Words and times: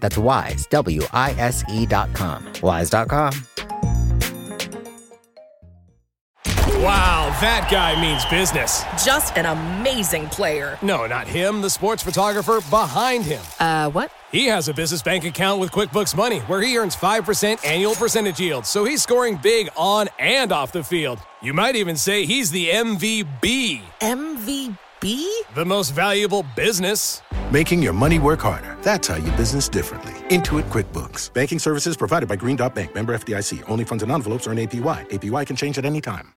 That's 0.00 0.18
wise, 0.18 0.66
W 0.66 1.02
I 1.12 1.32
S 1.32 1.64
E.com. 1.68 2.44
Wise.com. 2.62 3.32
Wow, 6.80 7.36
that 7.40 7.66
guy 7.68 8.00
means 8.00 8.24
business. 8.26 8.84
Just 9.04 9.36
an 9.36 9.46
amazing 9.46 10.28
player. 10.28 10.78
No, 10.80 11.06
not 11.06 11.26
him, 11.26 11.60
the 11.60 11.68
sports 11.68 12.04
photographer 12.04 12.60
behind 12.70 13.24
him. 13.24 13.42
Uh, 13.58 13.90
what? 13.90 14.12
He 14.30 14.46
has 14.46 14.68
a 14.68 14.74
business 14.74 15.02
bank 15.02 15.24
account 15.24 15.60
with 15.60 15.72
QuickBooks 15.72 16.16
Money 16.16 16.38
where 16.40 16.60
he 16.62 16.78
earns 16.78 16.94
5% 16.94 17.64
annual 17.66 17.96
percentage 17.96 18.38
yield, 18.38 18.64
so 18.64 18.84
he's 18.84 19.02
scoring 19.02 19.40
big 19.42 19.68
on 19.76 20.08
and 20.20 20.52
off 20.52 20.70
the 20.70 20.84
field. 20.84 21.18
You 21.42 21.52
might 21.52 21.74
even 21.74 21.96
say 21.96 22.24
he's 22.26 22.52
the 22.52 22.68
MVB. 22.68 23.80
MVP? 24.00 24.78
The 25.00 25.64
most 25.64 25.90
valuable 25.90 26.44
business. 26.56 27.22
Making 27.52 27.80
your 27.82 27.92
money 27.92 28.18
work 28.18 28.40
harder. 28.40 28.76
That's 28.82 29.06
how 29.06 29.14
you 29.14 29.30
business 29.36 29.68
differently. 29.68 30.12
Intuit 30.28 30.68
QuickBooks. 30.70 31.32
Banking 31.32 31.60
services 31.60 31.96
provided 31.96 32.28
by 32.28 32.34
Green 32.34 32.56
Dot 32.56 32.74
Bank. 32.74 32.96
Member 32.96 33.16
FDIC. 33.16 33.62
Only 33.68 33.84
funds 33.84 34.02
and 34.02 34.10
envelopes 34.10 34.48
earn 34.48 34.56
APY. 34.56 35.08
APY 35.08 35.46
can 35.46 35.54
change 35.54 35.78
at 35.78 35.84
any 35.84 36.00
time. 36.00 36.34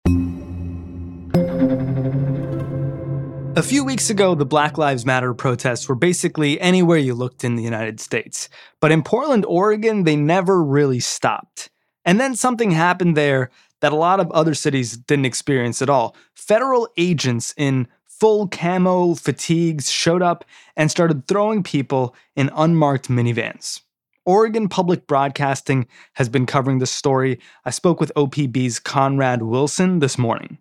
A 3.57 3.63
few 3.63 3.83
weeks 3.83 4.11
ago, 4.11 4.35
the 4.35 4.45
Black 4.45 4.77
Lives 4.77 5.07
Matter 5.07 5.33
protests 5.33 5.89
were 5.89 5.95
basically 5.95 6.61
anywhere 6.61 6.99
you 6.99 7.15
looked 7.15 7.43
in 7.43 7.55
the 7.55 7.63
United 7.63 7.99
States. 7.99 8.47
But 8.79 8.91
in 8.91 9.01
Portland, 9.01 9.43
Oregon, 9.47 10.03
they 10.03 10.15
never 10.15 10.63
really 10.63 10.99
stopped. 10.99 11.71
And 12.05 12.19
then 12.19 12.35
something 12.35 12.69
happened 12.69 13.17
there 13.17 13.49
that 13.79 13.91
a 13.91 13.95
lot 13.95 14.19
of 14.19 14.29
other 14.31 14.53
cities 14.53 14.97
didn't 14.97 15.25
experience 15.25 15.81
at 15.81 15.89
all. 15.89 16.15
Federal 16.35 16.87
agents 16.95 17.55
in 17.57 17.87
full 18.21 18.47
camo 18.49 19.15
fatigues 19.15 19.89
showed 19.89 20.21
up 20.21 20.45
and 20.77 20.91
started 20.91 21.27
throwing 21.27 21.63
people 21.63 22.15
in 22.35 22.51
unmarked 22.55 23.09
minivans. 23.09 23.81
Oregon 24.27 24.69
Public 24.69 25.07
Broadcasting 25.07 25.87
has 26.13 26.29
been 26.29 26.45
covering 26.45 26.77
this 26.77 26.91
story. 26.91 27.39
I 27.65 27.71
spoke 27.71 27.99
with 27.99 28.11
OPB's 28.15 28.77
Conrad 28.77 29.41
Wilson 29.41 30.01
this 30.01 30.19
morning. 30.19 30.59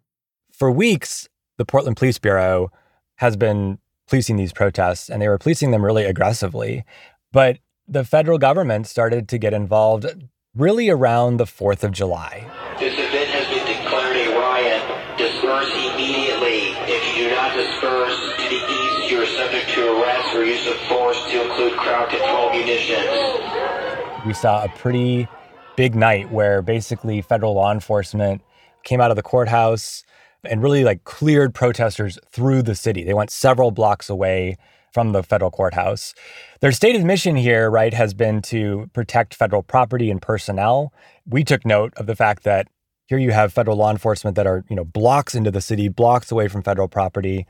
For 0.50 0.70
weeks, 0.70 1.28
the 1.58 1.66
Portland 1.66 1.98
Police 1.98 2.16
Bureau 2.16 2.72
has 3.16 3.36
been 3.36 3.78
policing 4.08 4.38
these 4.38 4.54
protests, 4.54 5.10
and 5.10 5.20
they 5.20 5.28
were 5.28 5.36
policing 5.36 5.70
them 5.70 5.84
really 5.84 6.06
aggressively. 6.06 6.86
But 7.30 7.58
the 7.86 8.04
federal 8.04 8.38
government 8.38 8.86
started 8.86 9.28
to 9.28 9.36
get 9.36 9.52
involved 9.52 10.06
really 10.56 10.88
around 10.88 11.36
the 11.36 11.44
4th 11.44 11.84
of 11.84 11.92
July. 11.92 12.46
Use 20.44 20.66
of 20.66 20.76
force 20.88 21.22
to 21.30 21.42
include 21.42 21.78
crowd 21.78 22.08
control 22.10 22.50
munitions. 22.50 23.06
We 24.26 24.34
saw 24.34 24.64
a 24.64 24.68
pretty 24.68 25.28
big 25.76 25.94
night 25.94 26.30
where 26.30 26.62
basically 26.62 27.22
federal 27.22 27.54
law 27.54 27.72
enforcement 27.72 28.42
came 28.82 29.00
out 29.00 29.10
of 29.10 29.16
the 29.16 29.22
courthouse 29.22 30.04
and 30.44 30.62
really 30.62 30.84
like 30.84 31.04
cleared 31.04 31.54
protesters 31.54 32.18
through 32.30 32.62
the 32.62 32.74
city. 32.74 33.04
They 33.04 33.14
went 33.14 33.30
several 33.30 33.70
blocks 33.70 34.08
away 34.08 34.56
from 34.92 35.12
the 35.12 35.22
federal 35.22 35.50
courthouse. 35.50 36.14
Their 36.60 36.72
stated 36.72 37.04
mission 37.04 37.36
here, 37.36 37.70
right, 37.70 37.94
has 37.94 38.14
been 38.14 38.42
to 38.42 38.90
protect 38.92 39.34
federal 39.34 39.62
property 39.62 40.10
and 40.10 40.20
personnel. 40.20 40.92
We 41.26 41.44
took 41.44 41.64
note 41.64 41.92
of 41.96 42.06
the 42.06 42.16
fact 42.16 42.42
that 42.44 42.68
here 43.06 43.18
you 43.18 43.30
have 43.32 43.52
federal 43.52 43.76
law 43.76 43.90
enforcement 43.90 44.36
that 44.36 44.46
are, 44.46 44.64
you 44.68 44.76
know, 44.76 44.84
blocks 44.84 45.34
into 45.34 45.50
the 45.50 45.60
city, 45.60 45.88
blocks 45.88 46.30
away 46.30 46.48
from 46.48 46.62
federal 46.62 46.88
property. 46.88 47.46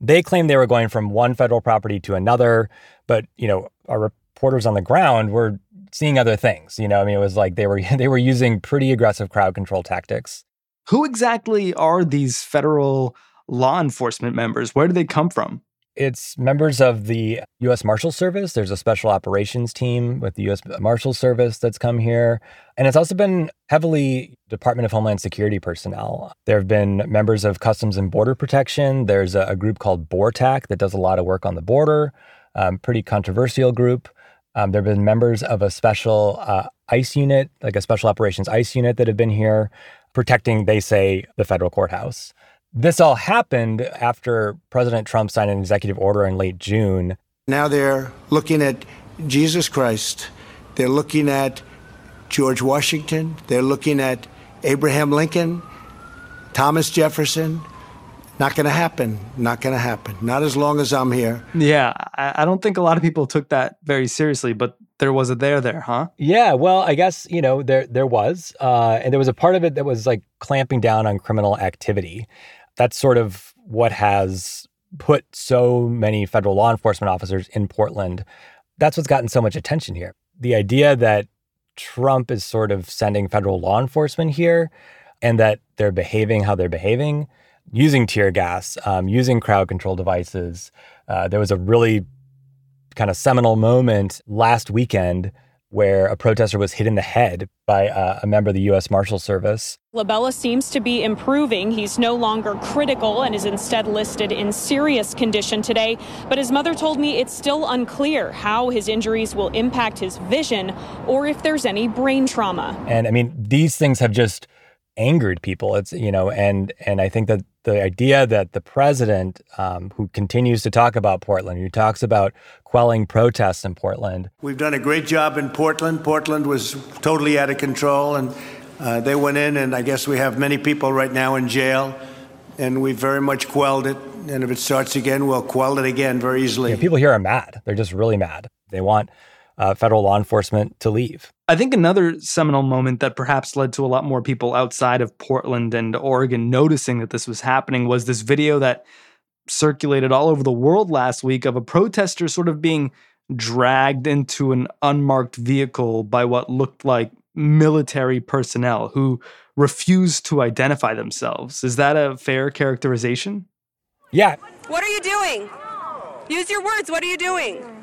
They 0.00 0.22
claimed 0.22 0.48
they 0.48 0.56
were 0.56 0.66
going 0.66 0.88
from 0.88 1.10
one 1.10 1.34
federal 1.34 1.60
property 1.60 1.98
to 2.00 2.14
another, 2.14 2.70
but, 3.06 3.26
you 3.36 3.48
know, 3.48 3.68
our 3.88 3.98
reporters 3.98 4.66
on 4.66 4.74
the 4.74 4.82
ground 4.82 5.30
were 5.30 5.58
seeing 5.92 6.18
other 6.18 6.36
things. 6.36 6.78
You 6.78 6.88
know, 6.88 7.00
I 7.00 7.04
mean, 7.04 7.16
it 7.16 7.20
was 7.20 7.36
like 7.36 7.56
they 7.56 7.66
were 7.66 7.80
they 7.96 8.08
were 8.08 8.18
using 8.18 8.60
pretty 8.60 8.92
aggressive 8.92 9.30
crowd 9.30 9.54
control 9.54 9.82
tactics. 9.82 10.44
Who 10.88 11.04
exactly 11.04 11.74
are 11.74 12.04
these 12.04 12.42
federal 12.42 13.14
law 13.46 13.80
enforcement 13.80 14.34
members? 14.34 14.74
Where 14.74 14.86
do 14.86 14.94
they 14.94 15.04
come 15.04 15.28
from? 15.30 15.62
It's 15.98 16.38
members 16.38 16.80
of 16.80 17.08
the 17.08 17.40
U.S. 17.58 17.82
Marshal 17.82 18.12
Service. 18.12 18.52
There's 18.52 18.70
a 18.70 18.76
special 18.76 19.10
operations 19.10 19.72
team 19.72 20.20
with 20.20 20.36
the 20.36 20.44
U.S. 20.44 20.60
Marshal 20.78 21.12
Service 21.12 21.58
that's 21.58 21.76
come 21.76 21.98
here. 21.98 22.40
And 22.76 22.86
it's 22.86 22.96
also 22.96 23.16
been 23.16 23.50
heavily 23.68 24.38
Department 24.48 24.86
of 24.86 24.92
Homeland 24.92 25.20
Security 25.20 25.58
personnel. 25.58 26.32
There 26.46 26.56
have 26.56 26.68
been 26.68 27.02
members 27.08 27.44
of 27.44 27.58
Customs 27.58 27.96
and 27.96 28.12
Border 28.12 28.36
Protection. 28.36 29.06
There's 29.06 29.34
a, 29.34 29.42
a 29.46 29.56
group 29.56 29.80
called 29.80 30.08
BORTAC 30.08 30.68
that 30.68 30.78
does 30.78 30.94
a 30.94 30.98
lot 30.98 31.18
of 31.18 31.24
work 31.24 31.44
on 31.44 31.56
the 31.56 31.62
border, 31.62 32.12
um, 32.54 32.78
pretty 32.78 33.02
controversial 33.02 33.72
group. 33.72 34.08
Um, 34.54 34.70
there 34.70 34.80
have 34.80 34.94
been 34.94 35.04
members 35.04 35.42
of 35.42 35.62
a 35.62 35.70
special 35.70 36.38
uh, 36.42 36.68
ICE 36.90 37.16
unit, 37.16 37.50
like 37.60 37.74
a 37.74 37.80
special 37.80 38.08
operations 38.08 38.46
ICE 38.48 38.76
unit, 38.76 38.98
that 38.98 39.08
have 39.08 39.16
been 39.16 39.30
here 39.30 39.68
protecting, 40.12 40.66
they 40.66 40.78
say, 40.78 41.24
the 41.36 41.44
federal 41.44 41.70
courthouse. 41.70 42.32
This 42.72 43.00
all 43.00 43.14
happened 43.14 43.80
after 43.80 44.56
President 44.70 45.06
Trump 45.06 45.30
signed 45.30 45.50
an 45.50 45.58
executive 45.58 45.98
order 45.98 46.26
in 46.26 46.36
late 46.36 46.58
June. 46.58 47.16
Now 47.46 47.66
they're 47.66 48.12
looking 48.30 48.62
at 48.62 48.84
Jesus 49.26 49.68
Christ. 49.68 50.28
They're 50.74 50.88
looking 50.88 51.28
at 51.28 51.62
George 52.28 52.60
Washington. 52.60 53.36
They're 53.46 53.62
looking 53.62 54.00
at 54.00 54.26
Abraham 54.62 55.10
Lincoln, 55.10 55.62
Thomas 56.52 56.90
Jefferson. 56.90 57.60
Not 58.38 58.54
going 58.54 58.66
to 58.66 58.70
happen. 58.70 59.18
Not 59.36 59.60
going 59.60 59.74
to 59.74 59.80
happen. 59.80 60.16
Not 60.20 60.42
as 60.44 60.56
long 60.56 60.78
as 60.78 60.92
I'm 60.92 61.10
here. 61.10 61.44
Yeah, 61.54 61.92
I 62.14 62.44
don't 62.44 62.62
think 62.62 62.76
a 62.76 62.82
lot 62.82 62.96
of 62.96 63.02
people 63.02 63.26
took 63.26 63.48
that 63.48 63.78
very 63.82 64.06
seriously, 64.06 64.52
but 64.52 64.76
there 64.98 65.12
was 65.12 65.30
a 65.30 65.34
there 65.34 65.60
there, 65.60 65.80
huh? 65.80 66.08
Yeah, 66.18 66.52
well, 66.52 66.80
I 66.80 66.94
guess 66.94 67.26
you 67.30 67.40
know 67.40 67.62
there 67.62 67.86
there 67.86 68.06
was, 68.06 68.54
uh, 68.60 69.00
and 69.02 69.12
there 69.12 69.18
was 69.18 69.28
a 69.28 69.34
part 69.34 69.54
of 69.54 69.64
it 69.64 69.74
that 69.76 69.84
was 69.84 70.06
like 70.06 70.22
clamping 70.38 70.80
down 70.80 71.06
on 71.06 71.18
criminal 71.18 71.58
activity. 71.58 72.28
That's 72.78 72.98
sort 72.98 73.18
of 73.18 73.52
what 73.56 73.92
has 73.92 74.66
put 74.98 75.26
so 75.34 75.86
many 75.88 76.24
federal 76.24 76.54
law 76.54 76.70
enforcement 76.70 77.10
officers 77.10 77.48
in 77.48 77.68
Portland. 77.68 78.24
That's 78.78 78.96
what's 78.96 79.06
gotten 79.06 79.28
so 79.28 79.42
much 79.42 79.56
attention 79.56 79.94
here. 79.94 80.14
The 80.40 80.54
idea 80.54 80.96
that 80.96 81.26
Trump 81.76 82.30
is 82.30 82.44
sort 82.44 82.72
of 82.72 82.88
sending 82.88 83.28
federal 83.28 83.60
law 83.60 83.78
enforcement 83.78 84.30
here, 84.30 84.70
and 85.20 85.38
that 85.38 85.60
they're 85.76 85.92
behaving 85.92 86.44
how 86.44 86.54
they're 86.54 86.68
behaving 86.68 87.28
using 87.72 88.06
tear 88.06 88.30
gas, 88.30 88.78
um, 88.86 89.08
using 89.08 89.40
crowd 89.40 89.68
control 89.68 89.96
devices. 89.96 90.72
Uh, 91.06 91.28
there 91.28 91.40
was 91.40 91.50
a 91.50 91.56
really 91.56 92.06
kind 92.94 93.10
of 93.10 93.16
seminal 93.16 93.56
moment 93.56 94.20
last 94.26 94.70
weekend 94.70 95.30
where 95.70 96.06
a 96.06 96.16
protester 96.16 96.58
was 96.58 96.72
hit 96.72 96.86
in 96.86 96.94
the 96.94 97.02
head 97.02 97.48
by 97.66 97.88
uh, 97.88 98.20
a 98.22 98.26
member 98.26 98.48
of 98.48 98.54
the 98.54 98.62
U.S. 98.62 98.90
Marshal 98.90 99.18
Service. 99.18 99.78
Labella 99.94 100.32
seems 100.32 100.70
to 100.70 100.80
be 100.80 101.02
improving. 101.02 101.70
He's 101.70 101.98
no 101.98 102.14
longer 102.14 102.54
critical 102.62 103.22
and 103.22 103.34
is 103.34 103.44
instead 103.44 103.86
listed 103.86 104.32
in 104.32 104.52
serious 104.52 105.12
condition 105.14 105.60
today. 105.60 105.98
But 106.28 106.38
his 106.38 106.50
mother 106.50 106.74
told 106.74 106.98
me 106.98 107.18
it's 107.18 107.32
still 107.32 107.68
unclear 107.68 108.32
how 108.32 108.70
his 108.70 108.88
injuries 108.88 109.34
will 109.34 109.48
impact 109.48 109.98
his 109.98 110.16
vision 110.18 110.74
or 111.06 111.26
if 111.26 111.42
there's 111.42 111.66
any 111.66 111.88
brain 111.88 112.26
trauma. 112.26 112.76
And 112.88 113.06
I 113.06 113.10
mean, 113.10 113.34
these 113.36 113.76
things 113.76 113.98
have 113.98 114.12
just 114.12 114.46
angered 114.98 115.40
people. 115.40 115.76
It's 115.76 115.92
you 115.92 116.12
know, 116.12 116.30
and 116.30 116.72
and 116.84 117.00
I 117.00 117.08
think 117.08 117.28
that 117.28 117.44
the 117.62 117.82
idea 117.82 118.26
that 118.26 118.52
the 118.52 118.60
president, 118.60 119.40
um, 119.56 119.92
who 119.96 120.08
continues 120.08 120.62
to 120.62 120.70
talk 120.70 120.96
about 120.96 121.20
Portland, 121.20 121.60
who 121.60 121.68
talks 121.68 122.02
about 122.02 122.34
quelling 122.64 123.06
protests 123.06 123.64
in 123.64 123.74
Portland, 123.74 124.30
we've 124.42 124.58
done 124.58 124.74
a 124.74 124.78
great 124.78 125.06
job 125.06 125.38
in 125.38 125.48
Portland. 125.48 126.04
Portland 126.04 126.46
was 126.46 126.76
totally 127.00 127.38
out 127.38 127.48
of 127.48 127.58
control, 127.58 128.16
and 128.16 128.34
uh, 128.80 129.00
they 129.00 129.14
went 129.14 129.36
in, 129.36 129.56
and 129.56 129.74
I 129.74 129.82
guess 129.82 130.06
we 130.06 130.18
have 130.18 130.38
many 130.38 130.58
people 130.58 130.92
right 130.92 131.12
now 131.12 131.36
in 131.36 131.48
jail, 131.48 131.98
and 132.58 132.82
we 132.82 132.92
very 132.92 133.20
much 133.20 133.48
quelled 133.48 133.86
it. 133.86 133.96
And 134.28 134.44
if 134.44 134.50
it 134.50 134.58
starts 134.58 134.94
again, 134.94 135.26
we'll 135.26 135.42
quell 135.42 135.78
it 135.78 135.86
again 135.86 136.20
very 136.20 136.42
easily. 136.42 136.70
Yeah, 136.70 136.76
people 136.76 136.98
here 136.98 137.12
are 137.12 137.18
mad. 137.18 137.62
They're 137.64 137.74
just 137.74 137.92
really 137.92 138.18
mad. 138.18 138.48
They 138.70 138.82
want 138.82 139.08
uh, 139.58 139.74
federal 139.74 140.02
law 140.02 140.16
enforcement 140.16 140.78
to 140.80 140.90
leave. 140.90 141.32
I 141.48 141.56
think 141.56 141.74
another 141.74 142.18
seminal 142.20 142.62
moment 142.62 143.00
that 143.00 143.16
perhaps 143.16 143.56
led 143.56 143.72
to 143.74 143.84
a 143.84 143.88
lot 143.88 144.04
more 144.04 144.22
people 144.22 144.54
outside 144.54 145.00
of 145.00 145.16
Portland 145.18 145.74
and 145.74 145.96
Oregon 145.96 146.48
noticing 146.48 147.00
that 147.00 147.10
this 147.10 147.26
was 147.26 147.40
happening 147.40 147.88
was 147.88 148.04
this 148.04 148.20
video 148.20 148.58
that 148.60 148.86
circulated 149.48 150.12
all 150.12 150.28
over 150.28 150.42
the 150.42 150.52
world 150.52 150.90
last 150.90 151.24
week 151.24 151.44
of 151.44 151.56
a 151.56 151.60
protester 151.60 152.28
sort 152.28 152.48
of 152.48 152.62
being 152.62 152.92
dragged 153.34 154.06
into 154.06 154.52
an 154.52 154.68
unmarked 154.82 155.36
vehicle 155.36 156.04
by 156.04 156.24
what 156.24 156.50
looked 156.50 156.84
like 156.84 157.10
military 157.34 158.20
personnel 158.20 158.88
who 158.88 159.20
refused 159.56 160.24
to 160.26 160.42
identify 160.42 160.94
themselves. 160.94 161.64
Is 161.64 161.76
that 161.76 161.96
a 161.96 162.16
fair 162.16 162.50
characterization? 162.50 163.46
Yeah. 164.12 164.36
What 164.68 164.82
are 164.84 164.88
you 164.88 165.00
doing? 165.00 165.50
Use 166.28 166.50
your 166.50 166.62
words. 166.62 166.90
What 166.90 167.02
are 167.02 167.06
you 167.06 167.16
doing? 167.16 167.77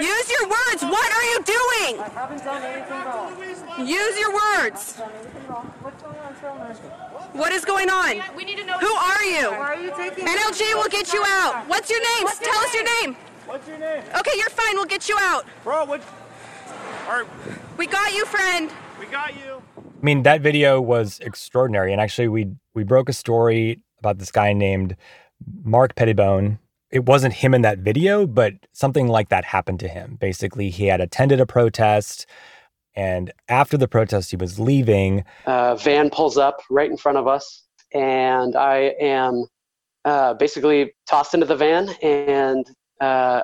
Use 0.00 0.30
your 0.30 0.48
words. 0.48 0.82
What 0.82 1.12
are 1.12 1.24
you 1.24 1.38
doing? 1.44 2.00
I 2.00 2.08
haven't 2.14 2.44
done 2.44 2.62
anything 2.62 3.04
wrong. 3.04 3.86
Use 3.86 4.18
your 4.18 4.32
words. 4.34 4.96
What 7.32 7.52
is 7.52 7.64
going 7.64 7.90
on? 7.90 8.22
We 8.36 8.44
need 8.44 8.56
to 8.58 8.64
know. 8.64 8.78
Who 8.78 8.86
are 8.92 9.24
you? 9.24 9.50
Why 9.50 9.74
are 9.74 9.82
you 9.82 9.92
taking? 9.96 10.24
NLG 10.26 10.74
will 10.74 10.88
get 10.88 11.12
you 11.12 11.22
out. 11.26 11.64
What's 11.68 11.90
your 11.90 12.00
name? 12.00 12.28
Tell 12.42 12.58
us 12.58 12.74
your 12.74 12.84
name. 13.02 13.16
What's 13.46 13.68
your 13.68 13.78
name? 13.78 14.02
Okay, 14.18 14.30
you're 14.36 14.50
fine. 14.50 14.74
We'll 14.74 14.84
get 14.86 15.08
you 15.08 15.16
out. 15.18 15.44
Bro, 15.64 15.84
what? 15.86 16.02
Are, 17.08 17.26
We 17.76 17.86
got 17.86 18.14
you, 18.14 18.24
friend. 18.26 18.70
we 18.98 19.06
got 19.06 19.34
you. 19.34 19.62
I 19.76 20.04
mean, 20.04 20.22
that 20.22 20.40
video 20.40 20.80
was 20.80 21.18
extraordinary. 21.20 21.92
And 21.92 22.00
actually, 22.00 22.28
we 22.28 22.52
we 22.74 22.84
broke 22.84 23.08
a 23.08 23.12
story 23.12 23.80
about 23.98 24.18
this 24.18 24.30
guy 24.30 24.52
named 24.52 24.96
Mark 25.64 25.94
Pettibone. 25.94 26.58
It 26.90 27.06
wasn't 27.06 27.34
him 27.34 27.54
in 27.54 27.62
that 27.62 27.78
video, 27.78 28.26
but 28.26 28.54
something 28.72 29.06
like 29.06 29.28
that 29.28 29.44
happened 29.44 29.80
to 29.80 29.88
him. 29.88 30.16
Basically, 30.20 30.70
he 30.70 30.86
had 30.86 31.00
attended 31.00 31.40
a 31.40 31.46
protest, 31.46 32.26
and 32.94 33.32
after 33.48 33.76
the 33.76 33.86
protest, 33.86 34.30
he 34.30 34.36
was 34.36 34.58
leaving. 34.58 35.24
uh, 35.46 35.76
van 35.76 36.10
pulls 36.10 36.36
up 36.36 36.60
right 36.68 36.90
in 36.90 36.96
front 36.96 37.18
of 37.18 37.28
us, 37.28 37.64
and 37.94 38.56
I 38.56 38.94
am 39.00 39.46
uh, 40.04 40.34
basically 40.34 40.92
tossed 41.08 41.34
into 41.34 41.46
the 41.46 41.56
van, 41.56 41.90
and 42.02 42.68
uh, 43.00 43.42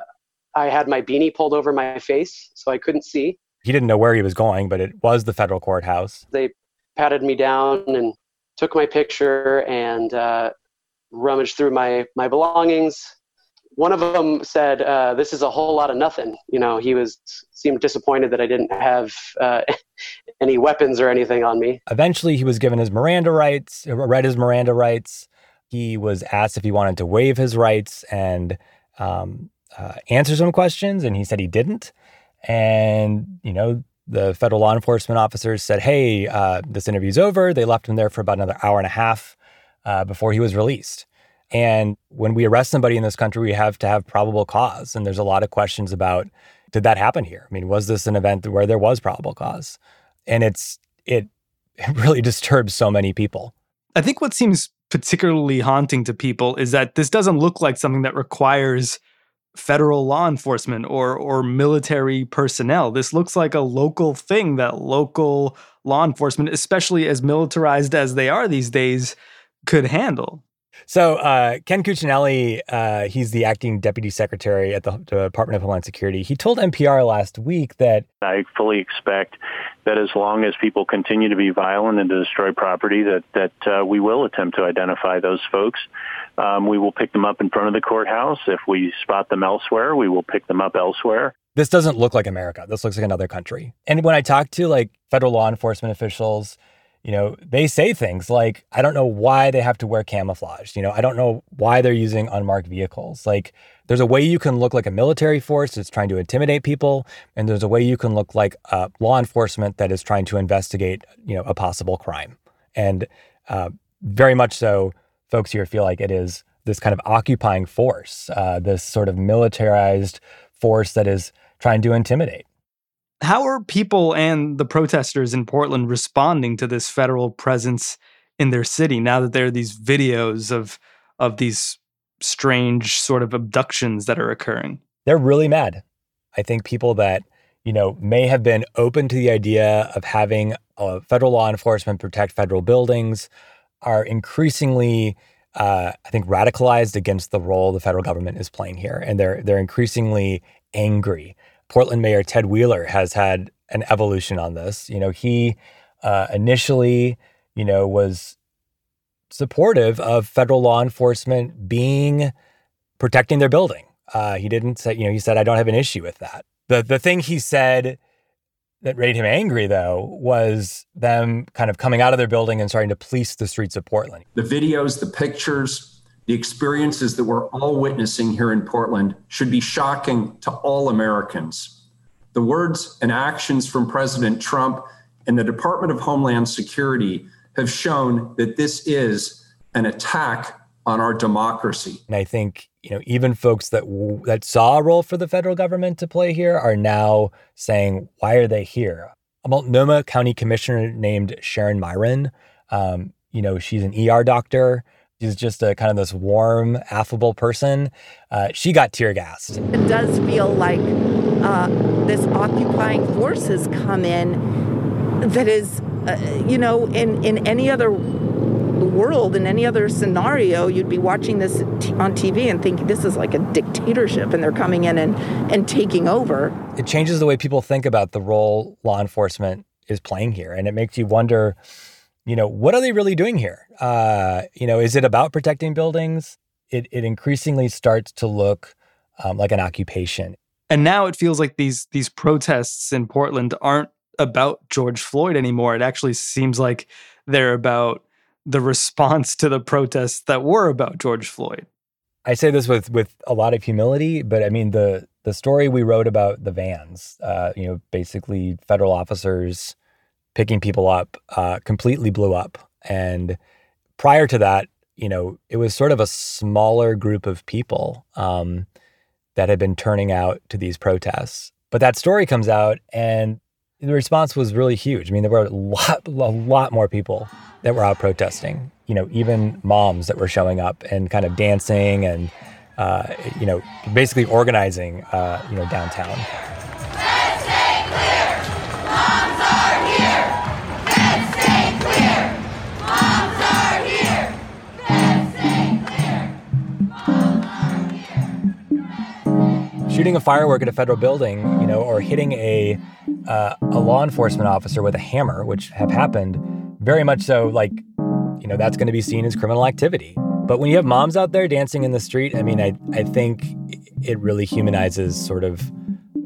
I 0.54 0.66
had 0.66 0.88
my 0.88 1.00
beanie 1.00 1.34
pulled 1.34 1.54
over 1.54 1.72
my 1.72 1.98
face, 1.98 2.50
so 2.54 2.72
I 2.72 2.78
couldn't 2.78 3.04
see. 3.04 3.38
He 3.62 3.72
didn't 3.72 3.88
know 3.88 3.98
where 3.98 4.14
he 4.14 4.22
was 4.22 4.34
going, 4.34 4.68
but 4.68 4.80
it 4.80 4.92
was 5.02 5.24
the 5.24 5.32
federal 5.32 5.60
courthouse. 5.60 6.26
They 6.30 6.50
patted 6.96 7.22
me 7.22 7.34
down 7.34 7.84
and 7.86 8.14
took 8.56 8.74
my 8.74 8.86
picture 8.86 9.62
and 9.64 10.12
uh, 10.14 10.50
rummaged 11.10 11.56
through 11.56 11.72
my 11.72 12.06
my 12.16 12.26
belongings. 12.28 13.04
One 13.76 13.92
of 13.92 14.00
them 14.00 14.42
said, 14.44 14.82
uh, 14.82 15.14
"This 15.14 15.32
is 15.32 15.42
a 15.42 15.50
whole 15.50 15.74
lot 15.74 15.90
of 15.90 15.96
nothing." 15.96 16.36
You 16.48 16.58
know, 16.58 16.78
he 16.78 16.94
was 16.94 17.18
seemed 17.50 17.80
disappointed 17.80 18.30
that 18.32 18.40
I 18.40 18.46
didn't 18.46 18.72
have 18.72 19.14
uh, 19.40 19.62
any 20.40 20.58
weapons 20.58 21.00
or 21.00 21.08
anything 21.08 21.44
on 21.44 21.58
me. 21.58 21.80
Eventually, 21.90 22.36
he 22.36 22.44
was 22.44 22.58
given 22.58 22.78
his 22.78 22.90
Miranda 22.90 23.30
rights, 23.30 23.86
uh, 23.86 23.94
read 23.94 24.24
his 24.24 24.36
Miranda 24.36 24.74
rights. 24.74 25.28
He 25.68 25.96
was 25.96 26.22
asked 26.24 26.56
if 26.56 26.64
he 26.64 26.70
wanted 26.70 26.96
to 26.98 27.06
waive 27.06 27.36
his 27.36 27.56
rights 27.56 28.04
and 28.04 28.58
um, 28.98 29.50
uh, 29.76 29.94
answer 30.10 30.36
some 30.36 30.52
questions, 30.52 31.04
and 31.04 31.16
he 31.16 31.24
said 31.24 31.40
he 31.40 31.46
didn't. 31.46 31.92
And, 32.48 33.40
you 33.42 33.52
know, 33.52 33.82
the 34.06 34.34
federal 34.34 34.60
law 34.60 34.74
enforcement 34.74 35.18
officers 35.18 35.62
said, 35.62 35.80
hey, 35.80 36.28
uh, 36.28 36.62
this 36.68 36.86
interview's 36.86 37.18
over. 37.18 37.52
They 37.52 37.64
left 37.64 37.88
him 37.88 37.96
there 37.96 38.10
for 38.10 38.20
about 38.20 38.38
another 38.38 38.56
hour 38.62 38.78
and 38.78 38.86
a 38.86 38.90
half 38.90 39.36
uh, 39.84 40.04
before 40.04 40.32
he 40.32 40.40
was 40.40 40.54
released. 40.54 41.06
And 41.50 41.96
when 42.08 42.34
we 42.34 42.44
arrest 42.44 42.70
somebody 42.70 42.96
in 42.96 43.02
this 43.02 43.16
country, 43.16 43.42
we 43.42 43.52
have 43.52 43.78
to 43.78 43.88
have 43.88 44.06
probable 44.06 44.44
cause. 44.44 44.96
And 44.96 45.06
there's 45.06 45.18
a 45.18 45.24
lot 45.24 45.42
of 45.42 45.50
questions 45.50 45.92
about 45.92 46.28
did 46.72 46.82
that 46.82 46.98
happen 46.98 47.24
here? 47.24 47.46
I 47.48 47.54
mean, 47.54 47.68
was 47.68 47.86
this 47.86 48.06
an 48.06 48.16
event 48.16 48.46
where 48.46 48.66
there 48.66 48.78
was 48.78 48.98
probable 49.00 49.34
cause? 49.34 49.78
And 50.26 50.42
it's, 50.42 50.78
it, 51.04 51.28
it 51.76 51.96
really 51.96 52.20
disturbs 52.20 52.74
so 52.74 52.90
many 52.90 53.12
people. 53.12 53.54
I 53.94 54.02
think 54.02 54.20
what 54.20 54.34
seems 54.34 54.70
particularly 54.90 55.60
haunting 55.60 56.04
to 56.04 56.14
people 56.14 56.56
is 56.56 56.70
that 56.72 56.94
this 56.94 57.10
doesn't 57.10 57.38
look 57.38 57.60
like 57.60 57.76
something 57.76 58.02
that 58.02 58.14
requires 58.14 58.98
federal 59.56 60.06
law 60.06 60.28
enforcement 60.28 60.86
or 60.86 61.16
or 61.16 61.42
military 61.42 62.24
personnel. 62.24 62.90
This 62.90 63.12
looks 63.12 63.34
like 63.34 63.54
a 63.54 63.60
local 63.60 64.14
thing 64.14 64.56
that 64.56 64.80
local 64.80 65.56
law 65.84 66.04
enforcement, 66.04 66.50
especially 66.50 67.08
as 67.08 67.22
militarized 67.22 67.94
as 67.94 68.14
they 68.14 68.28
are 68.28 68.46
these 68.46 68.70
days, 68.70 69.16
could 69.66 69.86
handle. 69.86 70.44
So 70.84 71.16
uh, 71.16 71.58
Ken 71.64 71.82
Cuccinelli, 71.82 72.60
uh, 72.68 73.08
he's 73.08 73.30
the 73.30 73.44
acting 73.44 73.80
deputy 73.80 74.10
secretary 74.10 74.74
at 74.74 74.82
the 74.82 74.98
Department 74.98 75.56
of 75.56 75.62
Homeland 75.62 75.84
Security. 75.84 76.22
He 76.22 76.36
told 76.36 76.58
NPR 76.58 77.06
last 77.06 77.38
week 77.38 77.76
that 77.78 78.04
I 78.22 78.44
fully 78.56 78.78
expect 78.78 79.36
that 79.84 79.98
as 79.98 80.10
long 80.14 80.44
as 80.44 80.54
people 80.60 80.84
continue 80.84 81.28
to 81.28 81.36
be 81.36 81.50
violent 81.50 81.98
and 81.98 82.10
to 82.10 82.22
destroy 82.22 82.52
property, 82.52 83.02
that 83.04 83.24
that 83.34 83.52
uh, 83.80 83.84
we 83.84 84.00
will 84.00 84.24
attempt 84.24 84.56
to 84.56 84.64
identify 84.64 85.20
those 85.20 85.40
folks. 85.50 85.80
Um, 86.38 86.66
we 86.68 86.78
will 86.78 86.92
pick 86.92 87.12
them 87.12 87.24
up 87.24 87.40
in 87.40 87.48
front 87.48 87.68
of 87.68 87.74
the 87.74 87.80
courthouse. 87.80 88.38
If 88.46 88.60
we 88.68 88.92
spot 89.02 89.28
them 89.30 89.42
elsewhere, 89.42 89.96
we 89.96 90.08
will 90.08 90.22
pick 90.22 90.46
them 90.46 90.60
up 90.60 90.76
elsewhere. 90.76 91.34
this 91.54 91.68
doesn't 91.70 91.96
look 91.96 92.12
like 92.12 92.26
America. 92.26 92.66
This 92.68 92.84
looks 92.84 92.96
like 92.96 93.04
another 93.04 93.28
country. 93.28 93.72
And 93.86 94.04
when 94.04 94.14
I 94.14 94.20
talk 94.20 94.50
to 94.52 94.68
like 94.68 94.90
federal 95.10 95.32
law 95.32 95.48
enforcement 95.48 95.92
officials, 95.92 96.58
you 97.06 97.12
know, 97.12 97.36
they 97.40 97.68
say 97.68 97.94
things 97.94 98.28
like, 98.28 98.64
I 98.72 98.82
don't 98.82 98.92
know 98.92 99.06
why 99.06 99.52
they 99.52 99.60
have 99.60 99.78
to 99.78 99.86
wear 99.86 100.02
camouflage. 100.02 100.74
You 100.74 100.82
know, 100.82 100.90
I 100.90 101.00
don't 101.00 101.16
know 101.16 101.44
why 101.50 101.80
they're 101.80 101.92
using 101.92 102.26
unmarked 102.26 102.66
vehicles. 102.66 103.24
Like, 103.24 103.52
there's 103.86 104.00
a 104.00 104.06
way 104.06 104.22
you 104.22 104.40
can 104.40 104.58
look 104.58 104.74
like 104.74 104.86
a 104.86 104.90
military 104.90 105.38
force 105.38 105.76
that's 105.76 105.88
trying 105.88 106.08
to 106.08 106.16
intimidate 106.16 106.64
people, 106.64 107.06
and 107.36 107.48
there's 107.48 107.62
a 107.62 107.68
way 107.68 107.80
you 107.80 107.96
can 107.96 108.16
look 108.16 108.34
like 108.34 108.56
uh, 108.72 108.88
law 108.98 109.20
enforcement 109.20 109.76
that 109.76 109.92
is 109.92 110.02
trying 110.02 110.24
to 110.24 110.36
investigate, 110.36 111.04
you 111.24 111.36
know, 111.36 111.42
a 111.42 111.54
possible 111.54 111.96
crime. 111.96 112.38
And 112.74 113.06
uh, 113.48 113.70
very 114.02 114.34
much 114.34 114.54
so, 114.54 114.92
folks 115.30 115.52
here 115.52 115.64
feel 115.64 115.84
like 115.84 116.00
it 116.00 116.10
is 116.10 116.42
this 116.64 116.80
kind 116.80 116.92
of 116.92 117.00
occupying 117.04 117.66
force, 117.66 118.28
uh, 118.34 118.58
this 118.58 118.82
sort 118.82 119.08
of 119.08 119.16
militarized 119.16 120.18
force 120.60 120.92
that 120.94 121.06
is 121.06 121.32
trying 121.60 121.82
to 121.82 121.92
intimidate. 121.92 122.46
How 123.22 123.42
are 123.44 123.62
people 123.62 124.14
and 124.14 124.58
the 124.58 124.64
protesters 124.64 125.32
in 125.32 125.46
Portland 125.46 125.88
responding 125.88 126.56
to 126.58 126.66
this 126.66 126.90
federal 126.90 127.30
presence 127.30 127.96
in 128.38 128.50
their 128.50 128.64
city 128.64 129.00
now 129.00 129.20
that 129.20 129.32
there 129.32 129.46
are 129.46 129.50
these 129.50 129.78
videos 129.78 130.52
of 130.52 130.78
of 131.18 131.38
these 131.38 131.78
strange 132.20 132.98
sort 132.98 133.22
of 133.22 133.32
abductions 133.32 134.06
that 134.06 134.18
are 134.18 134.30
occurring? 134.30 134.80
They're 135.06 135.18
really 135.18 135.48
mad. 135.48 135.82
I 136.36 136.42
think 136.42 136.64
people 136.64 136.94
that, 136.94 137.22
you 137.64 137.72
know, 137.72 137.96
may 138.00 138.26
have 138.26 138.42
been 138.42 138.64
open 138.76 139.08
to 139.08 139.16
the 139.16 139.30
idea 139.30 139.90
of 139.94 140.04
having 140.04 140.54
uh, 140.76 141.00
federal 141.00 141.32
law 141.32 141.48
enforcement 141.48 142.00
protect 142.00 142.32
federal 142.32 142.60
buildings 142.60 143.30
are 143.80 144.04
increasingly 144.04 145.16
uh, 145.56 145.92
I 146.04 146.10
think 146.10 146.26
radicalized 146.26 146.96
against 146.96 147.30
the 147.30 147.40
role 147.40 147.72
the 147.72 147.80
federal 147.80 148.02
government 148.02 148.36
is 148.38 148.50
playing 148.50 148.76
here, 148.76 149.02
and 149.04 149.18
they're 149.18 149.42
they're 149.42 149.58
increasingly 149.58 150.42
angry. 150.74 151.34
Portland 151.68 152.02
Mayor 152.02 152.22
Ted 152.22 152.46
Wheeler 152.46 152.84
has 152.84 153.12
had 153.12 153.50
an 153.70 153.84
evolution 153.90 154.38
on 154.38 154.54
this. 154.54 154.88
You 154.88 155.00
know, 155.00 155.10
he 155.10 155.56
uh, 156.02 156.28
initially, 156.32 157.18
you 157.54 157.64
know, 157.64 157.86
was 157.86 158.36
supportive 159.30 159.98
of 160.00 160.26
federal 160.26 160.62
law 160.62 160.82
enforcement 160.82 161.68
being 161.68 162.32
protecting 162.98 163.38
their 163.38 163.48
building. 163.48 163.84
Uh, 164.14 164.36
he 164.36 164.48
didn't 164.48 164.78
say, 164.78 164.94
you 164.94 165.04
know, 165.04 165.10
he 165.10 165.18
said, 165.18 165.36
I 165.36 165.42
don't 165.42 165.56
have 165.56 165.68
an 165.68 165.74
issue 165.74 166.02
with 166.02 166.18
that. 166.18 166.44
The 166.68 166.82
the 166.82 166.98
thing 166.98 167.20
he 167.20 167.38
said 167.38 167.98
that 168.82 168.96
made 168.96 169.16
him 169.16 169.24
angry, 169.24 169.66
though, 169.66 170.16
was 170.20 170.86
them 170.94 171.46
kind 171.54 171.70
of 171.70 171.78
coming 171.78 172.00
out 172.00 172.12
of 172.12 172.18
their 172.18 172.28
building 172.28 172.60
and 172.60 172.70
starting 172.70 172.88
to 172.90 172.96
police 172.96 173.34
the 173.34 173.48
streets 173.48 173.74
of 173.74 173.84
Portland. 173.84 174.24
The 174.34 174.42
videos, 174.42 175.00
the 175.00 175.06
pictures, 175.06 175.95
the 176.26 176.34
experiences 176.34 177.16
that 177.16 177.24
we're 177.24 177.46
all 177.48 177.80
witnessing 177.80 178.32
here 178.32 178.52
in 178.52 178.62
Portland 178.62 179.14
should 179.28 179.50
be 179.50 179.60
shocking 179.60 180.36
to 180.40 180.50
all 180.50 180.88
Americans. 180.88 181.88
The 182.32 182.42
words 182.42 182.98
and 183.00 183.10
actions 183.10 183.66
from 183.66 183.88
President 183.88 184.42
Trump 184.42 184.84
and 185.26 185.38
the 185.38 185.44
Department 185.44 185.92
of 185.92 186.00
Homeland 186.00 186.48
Security 186.48 187.26
have 187.56 187.70
shown 187.70 188.34
that 188.36 188.56
this 188.56 188.86
is 188.86 189.44
an 189.74 189.86
attack 189.86 190.60
on 190.84 191.00
our 191.00 191.14
democracy. 191.14 191.98
And 192.06 192.16
I 192.16 192.24
think 192.24 192.68
you 192.82 192.90
know 192.90 193.00
even 193.06 193.34
folks 193.34 193.70
that 193.70 193.80
w- 193.80 194.22
that 194.24 194.44
saw 194.44 194.78
a 194.78 194.82
role 194.82 195.02
for 195.02 195.16
the 195.16 195.28
federal 195.28 195.54
government 195.54 195.98
to 195.98 196.06
play 196.06 196.32
here 196.32 196.56
are 196.56 196.76
now 196.76 197.30
saying, 197.54 198.08
why 198.18 198.34
are 198.34 198.46
they 198.46 198.64
here? 198.64 199.10
A 199.44 199.48
Multnomah 199.48 200.04
County 200.04 200.34
Commissioner 200.34 200.92
named 200.92 201.36
Sharon 201.40 201.80
Meieran. 201.80 202.30
Um, 202.70 203.12
you 203.32 203.42
know, 203.42 203.58
she's 203.58 203.82
an 203.82 203.94
ER 203.98 204.24
doctor. 204.24 204.84
She's 205.20 205.34
just 205.34 205.62
a 205.62 205.74
kind 205.74 205.90
of 205.90 205.96
this 205.96 206.12
warm, 206.12 206.76
affable 206.90 207.32
person. 207.32 207.90
Uh, 208.30 208.48
she 208.52 208.72
got 208.72 208.92
tear 208.92 209.14
gassed. 209.14 209.56
It 209.56 209.88
does 209.88 210.18
feel 210.28 210.52
like 210.52 210.80
uh, 211.42 211.68
this 212.04 212.26
occupying 212.26 213.06
force 213.14 213.46
has 213.46 213.66
come 213.68 214.04
in 214.04 215.20
that 215.30 215.48
is, 215.48 215.80
uh, 216.06 216.44
you 216.46 216.58
know, 216.58 216.84
in, 216.88 217.24
in 217.24 217.46
any 217.46 217.70
other 217.70 217.90
world, 217.90 219.34
in 219.34 219.46
any 219.46 219.64
other 219.64 219.88
scenario, 219.88 220.66
you'd 220.66 220.88
be 220.88 220.98
watching 220.98 221.38
this 221.38 221.58
t- 221.80 221.94
on 221.94 222.14
TV 222.14 222.50
and 222.50 222.62
think 222.62 222.86
this 222.86 223.02
is 223.02 223.16
like 223.16 223.32
a 223.32 223.38
dictatorship 223.38 224.34
and 224.34 224.42
they're 224.42 224.52
coming 224.52 224.84
in 224.84 224.98
and, 224.98 225.16
and 225.50 225.66
taking 225.66 226.08
over. 226.08 226.52
It 226.76 226.86
changes 226.86 227.20
the 227.20 227.26
way 227.26 227.38
people 227.38 227.62
think 227.62 227.86
about 227.86 228.12
the 228.12 228.20
role 228.20 228.76
law 228.82 229.00
enforcement 229.00 229.64
is 229.88 229.98
playing 229.98 230.32
here. 230.32 230.52
And 230.52 230.68
it 230.68 230.74
makes 230.74 230.98
you 230.98 231.06
wonder, 231.06 231.56
you 232.26 232.34
know, 232.34 232.48
what 232.48 232.74
are 232.74 232.80
they 232.80 232.92
really 232.92 233.14
doing 233.14 233.38
here? 233.38 233.68
Uh, 233.80 234.42
you 234.52 234.66
know, 234.66 234.80
is 234.80 234.96
it 234.96 235.04
about 235.04 235.32
protecting 235.32 235.72
buildings? 235.72 236.36
It, 236.70 236.88
it 236.90 237.04
increasingly 237.04 237.68
starts 237.68 238.10
to 238.12 238.26
look 238.26 238.74
um, 239.22 239.38
like 239.38 239.52
an 239.52 239.60
occupation. 239.60 240.34
And 240.68 240.82
now 240.82 241.06
it 241.06 241.14
feels 241.14 241.38
like 241.38 241.56
these 241.56 241.86
these 241.92 242.08
protests 242.08 242.92
in 242.92 243.06
Portland 243.06 243.54
aren't 243.62 243.90
about 244.18 244.68
George 244.68 245.00
Floyd 245.00 245.36
anymore. 245.36 245.76
It 245.76 245.82
actually 245.82 246.14
seems 246.14 246.58
like 246.58 246.88
they're 247.26 247.54
about 247.54 248.02
the 248.44 248.60
response 248.60 249.36
to 249.36 249.48
the 249.48 249.60
protests 249.60 250.20
that 250.22 250.42
were 250.42 250.68
about 250.68 250.98
George 250.98 251.28
Floyd. 251.28 251.66
I 252.24 252.34
say 252.34 252.50
this 252.50 252.66
with 252.66 252.90
with 252.90 253.14
a 253.28 253.34
lot 253.34 253.54
of 253.54 253.62
humility, 253.62 254.22
but 254.22 254.42
I 254.42 254.50
mean 254.50 254.72
the 254.72 255.06
the 255.22 255.32
story 255.32 255.68
we 255.68 255.84
wrote 255.84 256.08
about 256.08 256.42
the 256.42 256.50
vans, 256.50 257.16
uh, 257.22 257.52
you 257.56 257.68
know, 257.68 257.80
basically 257.92 258.58
federal 258.66 258.90
officers 258.90 259.76
picking 260.36 260.60
people 260.60 260.86
up, 260.86 261.16
uh, 261.34 261.58
completely 261.64 262.10
blew 262.10 262.34
up. 262.34 262.58
And 262.86 263.38
prior 263.96 264.26
to 264.26 264.36
that, 264.36 264.68
you 264.94 265.08
know, 265.08 265.38
it 265.48 265.56
was 265.56 265.74
sort 265.74 265.92
of 265.92 265.98
a 265.98 266.06
smaller 266.06 266.94
group 266.94 267.24
of 267.24 267.44
people 267.46 268.04
um, 268.16 268.66
that 269.34 269.48
had 269.48 269.58
been 269.58 269.74
turning 269.74 270.12
out 270.12 270.42
to 270.50 270.58
these 270.58 270.76
protests. 270.76 271.52
But 271.70 271.80
that 271.80 271.96
story 271.96 272.26
comes 272.26 272.50
out, 272.50 272.80
and 272.92 273.40
the 273.80 273.94
response 273.94 274.36
was 274.36 274.52
really 274.52 274.74
huge. 274.74 275.10
I 275.10 275.14
mean, 275.14 275.22
there 275.22 275.30
were 275.30 275.46
a 275.46 275.48
lot, 275.48 276.02
a 276.06 276.10
lot 276.10 276.70
more 276.70 276.86
people 276.86 277.26
that 277.62 277.74
were 277.74 277.82
out 277.82 277.98
protesting. 277.98 278.70
You 278.84 278.94
know, 278.94 279.08
even 279.12 279.58
moms 279.64 280.06
that 280.06 280.18
were 280.18 280.28
showing 280.28 280.60
up 280.60 280.84
and 280.90 281.10
kind 281.10 281.24
of 281.24 281.34
dancing 281.36 282.04
and, 282.04 282.30
uh, 282.76 283.14
you 283.40 283.46
know, 283.46 283.62
basically 283.94 284.26
organizing, 284.26 285.02
uh, 285.04 285.44
you 285.50 285.56
know, 285.56 285.66
downtown. 285.70 286.18
Shooting 299.96 300.14
a 300.14 300.20
firework 300.20 300.60
at 300.60 300.68
a 300.68 300.72
federal 300.72 300.98
building, 300.98 301.38
you 301.60 301.66
know, 301.66 301.80
or 301.80 302.00
hitting 302.00 302.32
a 302.32 302.78
uh, 303.26 303.54
a 303.62 303.78
law 303.80 304.04
enforcement 304.04 304.46
officer 304.46 304.82
with 304.82 304.94
a 304.94 304.98
hammer, 304.98 305.44
which 305.44 305.70
have 305.70 305.90
happened, 305.90 306.36
very 306.80 307.02
much 307.02 307.22
so. 307.22 307.48
Like, 307.48 307.72
you 308.40 308.46
know, 308.46 308.56
that's 308.56 308.76
going 308.76 308.86
to 308.86 308.92
be 308.92 309.00
seen 309.00 309.24
as 309.24 309.34
criminal 309.34 309.66
activity. 309.66 310.14
But 310.44 310.60
when 310.60 310.70
you 310.70 310.76
have 310.76 310.84
moms 310.84 311.16
out 311.16 311.32
there 311.32 311.48
dancing 311.48 311.82
in 311.82 311.92
the 311.92 311.98
street, 311.98 312.36
I 312.36 312.42
mean, 312.42 312.60
I 312.60 312.74
I 312.92 313.04
think 313.04 313.46
it 314.02 314.18
really 314.20 314.44
humanizes 314.44 315.16
sort 315.16 315.44
of 315.44 315.72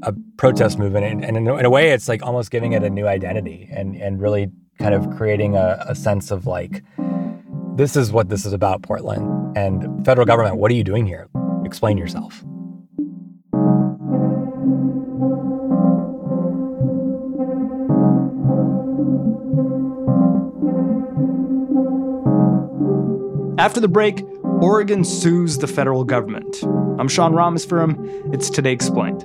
a 0.02 0.14
protest 0.36 0.78
movement, 0.78 1.06
and, 1.06 1.24
and 1.24 1.36
in, 1.36 1.46
a, 1.46 1.56
in, 1.56 1.64
a, 1.64 1.70
way, 1.70 1.90
it's 1.90 2.08
like 2.08 2.22
almost 2.22 2.50
giving 2.50 2.72
it 2.72 2.82
a 2.82 2.90
new 2.90 3.06
identity, 3.06 3.68
and 3.72 3.94
and 3.96 4.20
really 4.20 4.50
kind 4.78 4.94
of 4.94 5.08
creating 5.16 5.56
a, 5.56 5.84
a 5.86 5.94
sense 5.94 6.30
of 6.30 6.46
like, 6.46 6.82
this 7.76 7.96
is 7.96 8.12
what 8.12 8.28
this 8.28 8.44
is 8.44 8.52
about, 8.52 8.82
Portland, 8.82 9.56
and 9.56 10.04
federal 10.04 10.26
government. 10.26 10.56
What 10.56 10.70
are 10.70 10.74
you 10.74 10.84
doing 10.84 11.06
here? 11.06 11.28
Explain 11.64 11.96
yourself. 11.98 12.44
After 23.58 23.78
the 23.78 23.88
break, 23.88 24.24
Oregon 24.62 25.04
sues 25.04 25.58
the 25.58 25.66
federal 25.66 26.04
government. 26.04 26.62
I'm 26.98 27.08
Sean 27.08 27.32
Rameswaram. 27.32 28.34
It's 28.34 28.48
Today 28.48 28.72
Explained. 28.72 29.24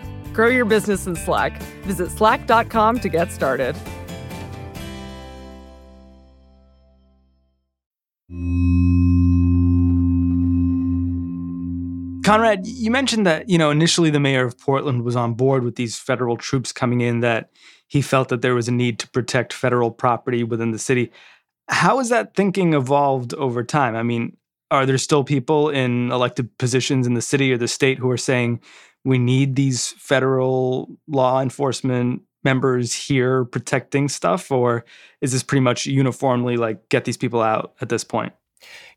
Grow 0.33 0.47
your 0.47 0.65
business 0.65 1.07
in 1.07 1.15
Slack. 1.15 1.61
Visit 1.83 2.11
slack.com 2.11 2.99
to 2.99 3.09
get 3.09 3.31
started. 3.31 3.75
Conrad, 12.23 12.65
you 12.67 12.91
mentioned 12.91 13.25
that, 13.25 13.49
you 13.49 13.57
know, 13.57 13.71
initially 13.71 14.09
the 14.09 14.19
mayor 14.19 14.45
of 14.45 14.57
Portland 14.57 15.03
was 15.03 15.15
on 15.15 15.33
board 15.33 15.63
with 15.63 15.75
these 15.75 15.97
federal 15.97 16.37
troops 16.37 16.71
coming 16.71 17.01
in 17.01 17.19
that 17.21 17.49
he 17.87 18.01
felt 18.01 18.29
that 18.29 18.41
there 18.41 18.55
was 18.55 18.67
a 18.67 18.71
need 18.71 18.99
to 18.99 19.09
protect 19.09 19.51
federal 19.51 19.91
property 19.91 20.43
within 20.43 20.71
the 20.71 20.79
city. 20.79 21.11
How 21.67 21.97
has 21.97 22.09
that 22.09 22.35
thinking 22.35 22.73
evolved 22.73 23.33
over 23.33 23.63
time? 23.63 23.95
I 23.95 24.03
mean, 24.03 24.37
are 24.69 24.85
there 24.85 24.97
still 24.97 25.23
people 25.23 25.69
in 25.69 26.11
elected 26.11 26.57
positions 26.57 27.05
in 27.05 27.15
the 27.15 27.21
city 27.21 27.51
or 27.51 27.57
the 27.57 27.67
state 27.67 27.97
who 27.97 28.09
are 28.09 28.17
saying 28.17 28.61
we 29.03 29.17
need 29.17 29.55
these 29.55 29.89
federal 29.97 30.89
law 31.07 31.41
enforcement 31.41 32.21
members 32.43 32.93
here 32.93 33.45
protecting 33.45 34.09
stuff 34.09 34.51
or 34.51 34.83
is 35.21 35.31
this 35.31 35.43
pretty 35.43 35.61
much 35.61 35.85
uniformly 35.85 36.57
like 36.57 36.89
get 36.89 37.05
these 37.05 37.17
people 37.17 37.41
out 37.41 37.73
at 37.81 37.89
this 37.89 38.03
point? 38.03 38.33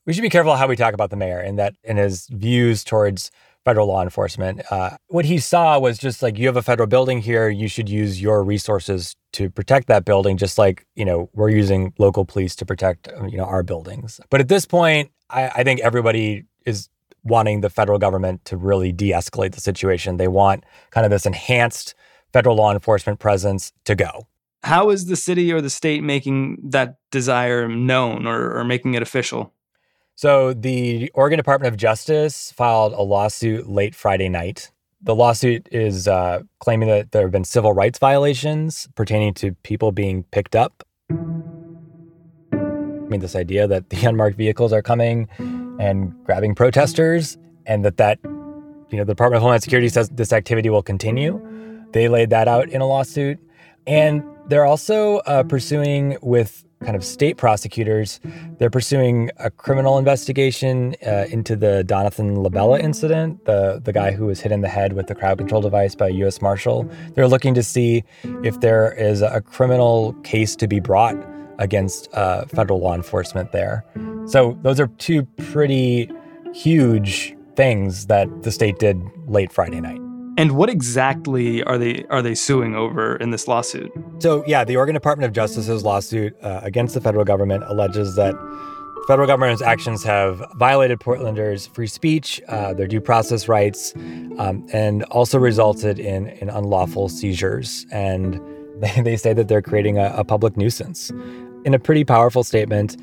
We 0.07 0.13
should 0.13 0.23
be 0.23 0.31
careful 0.31 0.57
how 0.57 0.67
we 0.67 0.77
talk 0.77 0.95
about 0.95 1.11
the 1.11 1.17
mayor 1.17 1.41
and 1.41 1.59
that 1.59 1.75
in 1.83 1.97
his 1.97 2.27
views 2.29 2.85
towards 2.85 3.31
federal 3.65 3.87
law 3.87 4.03
enforcement. 4.03 4.61
Uh, 4.71 4.91
what 5.09 5.25
he 5.25 5.39
saw 5.39 5.79
was 5.79 5.97
just 5.99 6.23
like 6.23 6.39
you 6.39 6.47
have 6.47 6.57
a 6.57 6.63
federal 6.63 6.87
building 6.87 7.21
here 7.21 7.49
you 7.49 7.69
should 7.69 7.89
use 7.89 8.21
your 8.21 8.45
resources 8.45 9.17
to 9.33 9.49
protect 9.49 9.89
that 9.89 10.05
building 10.05 10.37
just 10.37 10.59
like 10.59 10.87
you 10.95 11.05
know 11.05 11.31
we're 11.33 11.49
using 11.49 11.93
local 11.99 12.25
police 12.25 12.55
to 12.57 12.67
protect 12.67 13.09
you 13.29 13.39
know 13.39 13.45
our 13.45 13.63
buildings. 13.63 14.21
But 14.31 14.41
at 14.41 14.49
this 14.49 14.67
point 14.67 15.11
I, 15.31 15.49
I 15.49 15.65
think 15.65 15.81
everybody 15.81 16.45
is 16.67 16.89
wanting 17.25 17.61
the 17.61 17.71
federal 17.71 17.99
government 17.99 18.45
to 18.45 18.57
really 18.57 18.93
de 18.93 19.11
escalate 19.11 19.53
the 19.53 19.61
situation. 19.61 20.17
They 20.17 20.29
want 20.29 20.65
kind 20.91 21.05
of 21.05 21.11
this 21.11 21.27
enhanced 21.27 21.95
federal 22.33 22.57
law 22.57 22.73
enforcement 22.73 23.19
presence 23.19 23.73
to 23.85 23.95
go. 23.95 24.27
How 24.63 24.91
is 24.91 25.07
the 25.07 25.17
city 25.17 25.53
or 25.53 25.61
the 25.61 25.71
state 25.71 26.03
making 26.03 26.59
that 26.71 26.97
desire 27.11 27.69
known 27.69 28.27
or, 28.27 28.59
or 28.59 28.65
making 28.65 28.95
it 28.95 29.03
official? 29.03 29.53
So, 30.17 30.55
the 30.55 31.11
Oregon 31.15 31.39
Department 31.39 31.73
of 31.75 31.79
Justice 31.79 32.53
filed 32.53 32.93
a 32.93 33.03
lawsuit 33.03 33.69
late 33.69 33.95
Friday 33.97 34.29
night. 34.29 34.71
The 35.03 35.15
lawsuit 35.15 35.69
is 35.73 36.07
uh, 36.07 36.43
claiming 36.61 36.89
that 36.89 37.11
there 37.11 37.23
have 37.23 37.33
been 37.33 37.45
civil 37.45 37.73
rights 37.73 37.99
violations 37.99 38.89
pertaining 38.95 39.35
to 39.35 39.53
people 39.65 39.93
being 39.93 40.23
picked 40.31 40.55
up 40.55 40.85
I 43.05 43.09
mean, 43.09 43.21
this 43.21 43.37
idea 43.37 43.67
that 43.67 43.91
the 43.91 44.05
unmarked 44.09 44.37
vehicles 44.37 44.73
are 44.73 44.83
coming 44.83 45.29
and 45.79 46.15
grabbing 46.25 46.55
protesters, 46.55 47.37
and 47.67 47.85
that 47.85 47.97
that 47.97 48.19
you 48.25 48.99
know 48.99 49.05
the 49.05 49.13
Department 49.13 49.37
of 49.37 49.43
Homeland 49.43 49.63
Security 49.63 49.89
says 49.89 50.09
this 50.11 50.33
activity 50.33 50.71
will 50.71 50.83
continue. 50.83 51.41
They 51.93 52.09
laid 52.09 52.31
that 52.31 52.49
out 52.49 52.69
in 52.69 52.81
a 52.81 52.87
lawsuit, 52.87 53.39
and 53.87 54.25
they're 54.49 54.65
also 54.65 55.19
uh, 55.19 55.43
pursuing 55.45 56.19
with 56.23 56.65
kind 56.85 56.97
of 56.97 57.05
state 57.05 57.37
prosecutors. 57.37 58.21
They're 58.59 58.71
pursuing 58.71 59.31
a 59.39 59.51
criminal 59.51 59.99
investigation 59.99 60.95
uh, 61.07 61.27
into 61.31 61.57
the 61.57 61.83
Donavan 61.87 62.37
LaBella 62.45 62.81
incident, 62.81 63.45
the 63.47 63.81
the 63.83 63.93
guy 63.93 64.13
who 64.13 64.27
was 64.27 64.41
hit 64.41 64.53
in 64.53 64.61
the 64.61 64.69
head 64.69 64.93
with 64.93 65.07
the 65.07 65.15
crowd 65.15 65.39
control 65.39 65.63
device 65.63 65.95
by 65.95 66.09
a 66.09 66.13
U.S. 66.13 66.43
Marshal. 66.43 66.89
They're 67.15 67.29
looking 67.29 67.55
to 67.55 67.63
see 67.63 68.05
if 68.43 68.61
there 68.61 68.93
is 68.93 69.23
a 69.23 69.41
criminal 69.41 70.13
case 70.25 70.57
to 70.57 70.69
be 70.69 70.81
brought 70.81 71.17
against 71.59 72.13
uh, 72.15 72.45
federal 72.47 72.81
law 72.81 72.95
enforcement 72.95 73.53
there. 73.53 73.85
So 74.27 74.59
those 74.63 74.81
are 74.81 74.87
two 74.99 75.25
pretty 75.53 76.11
huge 76.55 77.37
things 77.57 78.07
that 78.07 78.29
the 78.43 78.53
state 78.53 78.79
did 78.79 79.01
late 79.27 79.53
Friday 79.53 79.81
night. 79.81 80.01
And 80.37 80.53
what 80.53 80.69
exactly 80.69 81.63
are 81.63 81.79
they 81.79 82.05
are 82.11 82.21
they 82.21 82.35
suing 82.35 82.75
over 82.75 83.17
in 83.17 83.31
this 83.31 83.47
lawsuit? 83.47 83.93
So 84.19 84.45
yeah, 84.47 84.65
the 84.65 84.77
Oregon 84.77 84.95
Department 84.95 85.27
of 85.27 85.33
Justice's 85.33 85.85
lawsuit 85.85 86.35
uh, 86.43 86.61
against 86.65 86.95
the 86.95 87.01
federal 87.01 87.25
government 87.25 87.63
alleges 87.69 88.17
that 88.17 88.33
the 88.35 89.05
federal 89.07 89.29
government's 89.29 89.63
actions 89.63 90.03
have 90.03 90.43
violated 90.57 90.99
Portlanders' 90.99 91.69
free 91.69 91.87
speech, 91.87 92.41
uh, 92.49 92.73
their 92.75 92.89
due 92.89 93.01
process 93.01 93.49
rights, 93.49 93.93
um, 94.39 94.67
and 94.73 95.05
also 95.05 95.39
resulted 95.39 95.99
in, 95.99 96.29
in 96.29 96.49
unlawful 96.49 97.09
seizures. 97.09 97.87
And 97.93 98.41
they, 98.81 99.01
they 99.03 99.17
say 99.17 99.33
that 99.33 99.49
they're 99.49 99.63
creating 99.63 99.99
a, 99.99 100.13
a 100.17 100.25
public 100.25 100.57
nuisance. 100.57 101.11
In 101.65 101.75
a 101.75 101.79
pretty 101.79 102.05
powerful 102.05 102.45
statement, 102.45 102.97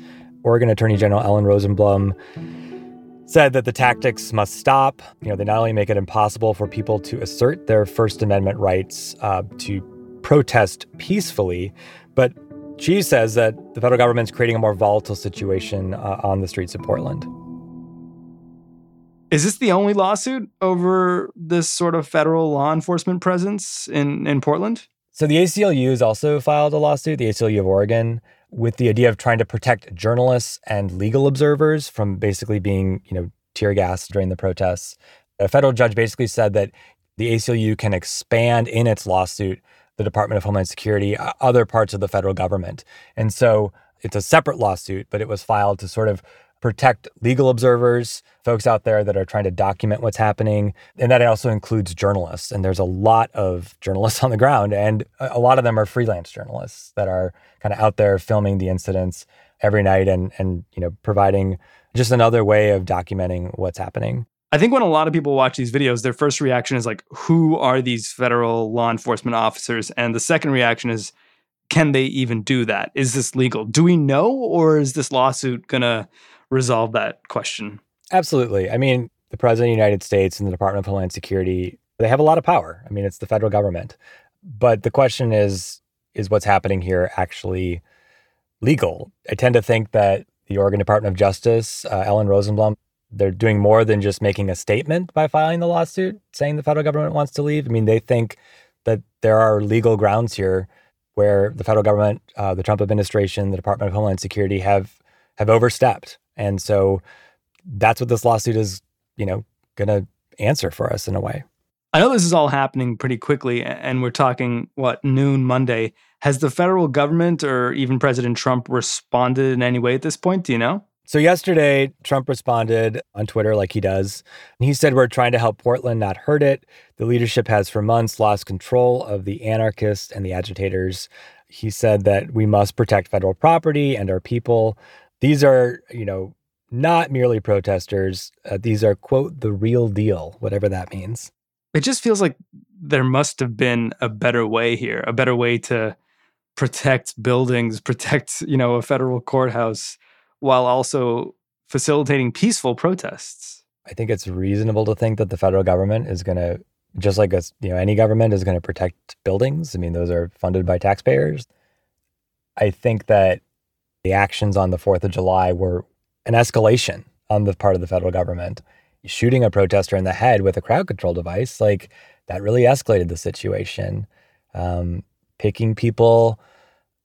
Oregon 0.44 0.68
Attorney 0.68 0.96
General 0.96 1.22
Ellen 1.22 1.44
Rosenblum 1.44 2.14
said 3.26 3.52
that 3.54 3.64
the 3.64 3.72
tactics 3.72 4.32
must 4.32 4.56
stop. 4.56 5.02
You 5.22 5.30
know, 5.30 5.36
they 5.36 5.44
not 5.44 5.58
only 5.58 5.72
make 5.72 5.88
it 5.88 5.96
impossible 5.96 6.54
for 6.54 6.68
people 6.68 6.98
to 7.00 7.20
assert 7.22 7.66
their 7.66 7.86
First 7.86 8.22
Amendment 8.22 8.58
rights 8.58 9.16
uh, 9.20 9.42
to 9.58 9.80
protest 10.22 10.86
peacefully, 10.98 11.72
but 12.14 12.32
she 12.78 13.00
says 13.00 13.34
that 13.34 13.54
the 13.74 13.80
federal 13.80 13.98
government's 13.98 14.30
creating 14.30 14.56
a 14.56 14.58
more 14.58 14.74
volatile 14.74 15.14
situation 15.14 15.94
uh, 15.94 16.20
on 16.22 16.40
the 16.40 16.48
streets 16.48 16.74
of 16.74 16.82
Portland. 16.82 17.26
Is 19.30 19.44
this 19.44 19.56
the 19.56 19.72
only 19.72 19.94
lawsuit 19.94 20.50
over 20.60 21.30
this 21.34 21.70
sort 21.70 21.94
of 21.94 22.06
federal 22.06 22.50
law 22.50 22.72
enforcement 22.72 23.22
presence 23.22 23.88
in, 23.88 24.26
in 24.26 24.42
Portland? 24.42 24.88
So 25.12 25.26
the 25.26 25.36
ACLU 25.36 25.90
has 25.90 26.00
also 26.00 26.40
filed 26.40 26.72
a 26.72 26.78
lawsuit, 26.78 27.18
the 27.18 27.28
ACLU 27.28 27.60
of 27.60 27.66
Oregon, 27.66 28.22
with 28.50 28.76
the 28.76 28.88
idea 28.88 29.10
of 29.10 29.18
trying 29.18 29.38
to 29.38 29.44
protect 29.44 29.94
journalists 29.94 30.58
and 30.66 30.92
legal 30.92 31.26
observers 31.26 31.86
from 31.88 32.16
basically 32.16 32.58
being, 32.58 33.02
you 33.04 33.14
know, 33.14 33.30
tear 33.54 33.74
gassed 33.74 34.10
during 34.10 34.30
the 34.30 34.36
protests. 34.36 34.96
A 35.38 35.48
federal 35.48 35.74
judge 35.74 35.94
basically 35.94 36.26
said 36.26 36.54
that 36.54 36.70
the 37.18 37.30
ACLU 37.30 37.76
can 37.76 37.92
expand 37.92 38.68
in 38.68 38.86
its 38.86 39.06
lawsuit 39.06 39.60
the 39.98 40.04
Department 40.04 40.38
of 40.38 40.44
Homeland 40.44 40.68
Security, 40.68 41.14
uh, 41.14 41.32
other 41.40 41.66
parts 41.66 41.92
of 41.92 42.00
the 42.00 42.08
federal 42.08 42.32
government. 42.32 42.82
And 43.14 43.34
so 43.34 43.70
it's 44.00 44.16
a 44.16 44.22
separate 44.22 44.58
lawsuit, 44.58 45.08
but 45.10 45.20
it 45.20 45.28
was 45.28 45.42
filed 45.42 45.78
to 45.80 45.88
sort 45.88 46.08
of 46.08 46.22
protect 46.62 47.08
legal 47.20 47.50
observers, 47.50 48.22
folks 48.44 48.66
out 48.66 48.84
there 48.84 49.04
that 49.04 49.16
are 49.16 49.24
trying 49.26 49.44
to 49.44 49.50
document 49.50 50.00
what's 50.00 50.16
happening. 50.16 50.72
And 50.96 51.10
that 51.10 51.20
also 51.20 51.50
includes 51.50 51.94
journalists. 51.94 52.50
And 52.50 52.64
there's 52.64 52.78
a 52.78 52.84
lot 52.84 53.30
of 53.32 53.78
journalists 53.80 54.24
on 54.24 54.30
the 54.30 54.38
ground, 54.38 54.72
and 54.72 55.04
a 55.20 55.40
lot 55.40 55.58
of 55.58 55.64
them 55.64 55.78
are 55.78 55.84
freelance 55.84 56.30
journalists 56.30 56.92
that 56.96 57.08
are 57.08 57.34
kind 57.60 57.74
of 57.74 57.80
out 57.80 57.98
there 57.98 58.18
filming 58.18 58.56
the 58.56 58.68
incidents 58.68 59.26
every 59.60 59.82
night 59.82 60.08
and 60.08 60.32
and 60.38 60.64
you 60.74 60.80
know 60.80 60.90
providing 61.02 61.56
just 61.94 62.10
another 62.10 62.44
way 62.44 62.70
of 62.70 62.84
documenting 62.84 63.56
what's 63.58 63.78
happening. 63.78 64.26
I 64.50 64.58
think 64.58 64.72
when 64.72 64.82
a 64.82 64.88
lot 64.88 65.06
of 65.06 65.14
people 65.14 65.34
watch 65.34 65.56
these 65.56 65.72
videos, 65.72 66.02
their 66.02 66.12
first 66.12 66.40
reaction 66.40 66.76
is 66.76 66.84
like, 66.84 67.02
who 67.10 67.56
are 67.56 67.80
these 67.80 68.12
federal 68.12 68.70
law 68.70 68.90
enforcement 68.90 69.34
officers? 69.34 69.90
And 69.92 70.14
the 70.14 70.20
second 70.20 70.50
reaction 70.50 70.90
is, 70.90 71.12
can 71.70 71.92
they 71.92 72.04
even 72.04 72.42
do 72.42 72.66
that? 72.66 72.92
Is 72.94 73.14
this 73.14 73.34
legal? 73.34 73.64
Do 73.64 73.82
we 73.82 73.96
know, 73.96 74.30
or 74.30 74.78
is 74.78 74.92
this 74.92 75.10
lawsuit 75.10 75.66
going 75.68 75.80
to 75.80 76.06
resolve 76.52 76.92
that 76.92 77.26
question? 77.28 77.80
Absolutely. 78.12 78.70
I 78.70 78.76
mean, 78.76 79.10
the 79.30 79.36
President 79.36 79.72
of 79.72 79.76
the 79.76 79.82
United 79.82 80.02
States 80.02 80.38
and 80.38 80.46
the 80.46 80.52
Department 80.52 80.86
of 80.86 80.86
Homeland 80.86 81.12
Security, 81.12 81.78
they 81.98 82.08
have 82.08 82.20
a 82.20 82.24
lot 82.24 82.38
of 82.38 82.44
power. 82.44 82.84
I 82.86 82.92
mean, 82.92 83.04
it's 83.04 83.18
the 83.18 83.26
federal 83.26 83.50
government. 83.50 83.96
But 84.42 84.82
the 84.82 84.90
question 84.90 85.32
is, 85.32 85.80
is 86.14 86.28
what's 86.28 86.44
happening 86.44 86.82
here 86.82 87.10
actually 87.16 87.80
legal? 88.60 89.10
I 89.30 89.34
tend 89.34 89.54
to 89.54 89.62
think 89.62 89.92
that 89.92 90.26
the 90.46 90.58
Oregon 90.58 90.78
Department 90.78 91.14
of 91.14 91.18
Justice, 91.18 91.86
uh, 91.86 92.02
Ellen 92.04 92.26
Rosenblum, 92.26 92.76
they're 93.10 93.30
doing 93.30 93.58
more 93.58 93.84
than 93.84 94.00
just 94.00 94.20
making 94.20 94.50
a 94.50 94.54
statement 94.54 95.12
by 95.14 95.28
filing 95.28 95.60
the 95.60 95.66
lawsuit 95.66 96.20
saying 96.32 96.56
the 96.56 96.62
federal 96.62 96.84
government 96.84 97.14
wants 97.14 97.32
to 97.32 97.42
leave. 97.42 97.66
I 97.66 97.70
mean, 97.70 97.84
they 97.84 97.98
think 97.98 98.36
that 98.84 99.00
there 99.20 99.38
are 99.38 99.60
legal 99.60 99.96
grounds 99.96 100.34
here 100.34 100.68
where 101.14 101.52
the 101.54 101.64
federal 101.64 101.82
government, 101.82 102.22
uh, 102.36 102.54
the 102.54 102.62
Trump 102.62 102.80
administration, 102.80 103.50
the 103.50 103.56
Department 103.56 103.88
of 103.88 103.94
Homeland 103.94 104.20
Security 104.20 104.60
have 104.60 104.98
have 105.36 105.48
overstepped, 105.48 106.18
and 106.36 106.60
so 106.60 107.00
that's 107.64 108.00
what 108.00 108.08
this 108.08 108.24
lawsuit 108.24 108.56
is, 108.56 108.82
you 109.16 109.26
know, 109.26 109.44
going 109.76 109.88
to 109.88 110.06
answer 110.38 110.70
for 110.70 110.92
us 110.92 111.08
in 111.08 111.14
a 111.14 111.20
way. 111.20 111.44
I 111.94 112.00
know 112.00 112.10
this 112.10 112.24
is 112.24 112.32
all 112.32 112.48
happening 112.48 112.96
pretty 112.96 113.18
quickly, 113.18 113.62
and 113.62 114.02
we're 114.02 114.10
talking 114.10 114.70
what 114.76 115.04
noon 115.04 115.44
Monday. 115.44 115.92
Has 116.22 116.38
the 116.38 116.50
federal 116.50 116.88
government 116.88 117.44
or 117.44 117.72
even 117.72 117.98
President 117.98 118.36
Trump 118.36 118.68
responded 118.70 119.52
in 119.52 119.62
any 119.62 119.78
way 119.78 119.94
at 119.94 120.02
this 120.02 120.16
point? 120.16 120.44
Do 120.44 120.52
you 120.52 120.58
know? 120.58 120.84
So, 121.04 121.18
yesterday, 121.18 121.92
Trump 122.04 122.28
responded 122.28 123.02
on 123.14 123.26
Twitter 123.26 123.54
like 123.54 123.72
he 123.72 123.80
does. 123.80 124.22
And 124.58 124.66
he 124.66 124.72
said, 124.72 124.94
We're 124.94 125.08
trying 125.08 125.32
to 125.32 125.38
help 125.38 125.58
Portland 125.58 126.00
not 126.00 126.16
hurt 126.16 126.42
it. 126.42 126.64
The 126.96 127.04
leadership 127.04 127.48
has 127.48 127.68
for 127.68 127.82
months 127.82 128.18
lost 128.18 128.46
control 128.46 129.04
of 129.04 129.26
the 129.26 129.42
anarchists 129.44 130.12
and 130.12 130.24
the 130.24 130.32
agitators. 130.32 131.08
He 131.48 131.68
said 131.68 132.04
that 132.04 132.32
we 132.32 132.46
must 132.46 132.76
protect 132.76 133.08
federal 133.08 133.34
property 133.34 133.96
and 133.96 134.08
our 134.08 134.20
people. 134.20 134.78
These 135.22 135.44
are, 135.44 135.84
you 135.88 136.04
know, 136.04 136.34
not 136.72 137.12
merely 137.12 137.38
protesters. 137.38 138.32
Uh, 138.44 138.58
these 138.60 138.82
are, 138.82 138.96
quote, 138.96 139.38
the 139.40 139.52
real 139.52 139.86
deal, 139.86 140.36
whatever 140.40 140.68
that 140.68 140.92
means. 140.92 141.30
It 141.74 141.84
just 141.84 142.02
feels 142.02 142.20
like 142.20 142.36
there 142.80 143.04
must 143.04 143.38
have 143.38 143.56
been 143.56 143.92
a 144.00 144.08
better 144.08 144.44
way 144.44 144.74
here, 144.74 145.04
a 145.06 145.12
better 145.12 145.36
way 145.36 145.58
to 145.58 145.96
protect 146.56 147.22
buildings, 147.22 147.80
protect, 147.80 148.42
you 148.42 148.56
know, 148.56 148.74
a 148.74 148.82
federal 148.82 149.20
courthouse 149.20 149.96
while 150.40 150.66
also 150.66 151.36
facilitating 151.68 152.32
peaceful 152.32 152.74
protests. 152.74 153.62
I 153.86 153.94
think 153.94 154.10
it's 154.10 154.26
reasonable 154.26 154.84
to 154.86 154.96
think 154.96 155.18
that 155.18 155.30
the 155.30 155.36
federal 155.36 155.62
government 155.62 156.08
is 156.08 156.24
going 156.24 156.36
to 156.36 156.60
just 156.98 157.16
like 157.16 157.32
us, 157.32 157.52
you 157.60 157.68
know, 157.68 157.76
any 157.76 157.94
government 157.94 158.34
is 158.34 158.42
going 158.42 158.56
to 158.56 158.60
protect 158.60 159.16
buildings. 159.22 159.76
I 159.76 159.78
mean, 159.78 159.92
those 159.92 160.10
are 160.10 160.32
funded 160.36 160.66
by 160.66 160.78
taxpayers. 160.78 161.46
I 162.56 162.70
think 162.70 163.06
that 163.06 163.40
the 164.04 164.12
actions 164.12 164.56
on 164.56 164.70
the 164.70 164.78
4th 164.78 165.04
of 165.04 165.10
July 165.10 165.52
were 165.52 165.84
an 166.26 166.34
escalation 166.34 167.04
on 167.30 167.44
the 167.44 167.54
part 167.54 167.74
of 167.74 167.80
the 167.80 167.86
federal 167.86 168.10
government. 168.10 168.62
Shooting 169.04 169.42
a 169.42 169.50
protester 169.50 169.96
in 169.96 170.04
the 170.04 170.12
head 170.12 170.42
with 170.42 170.56
a 170.56 170.60
crowd 170.60 170.86
control 170.86 171.14
device, 171.14 171.60
like 171.60 171.90
that 172.26 172.42
really 172.42 172.62
escalated 172.62 173.08
the 173.08 173.16
situation. 173.16 174.06
Um, 174.54 175.02
picking 175.38 175.74
people 175.74 176.38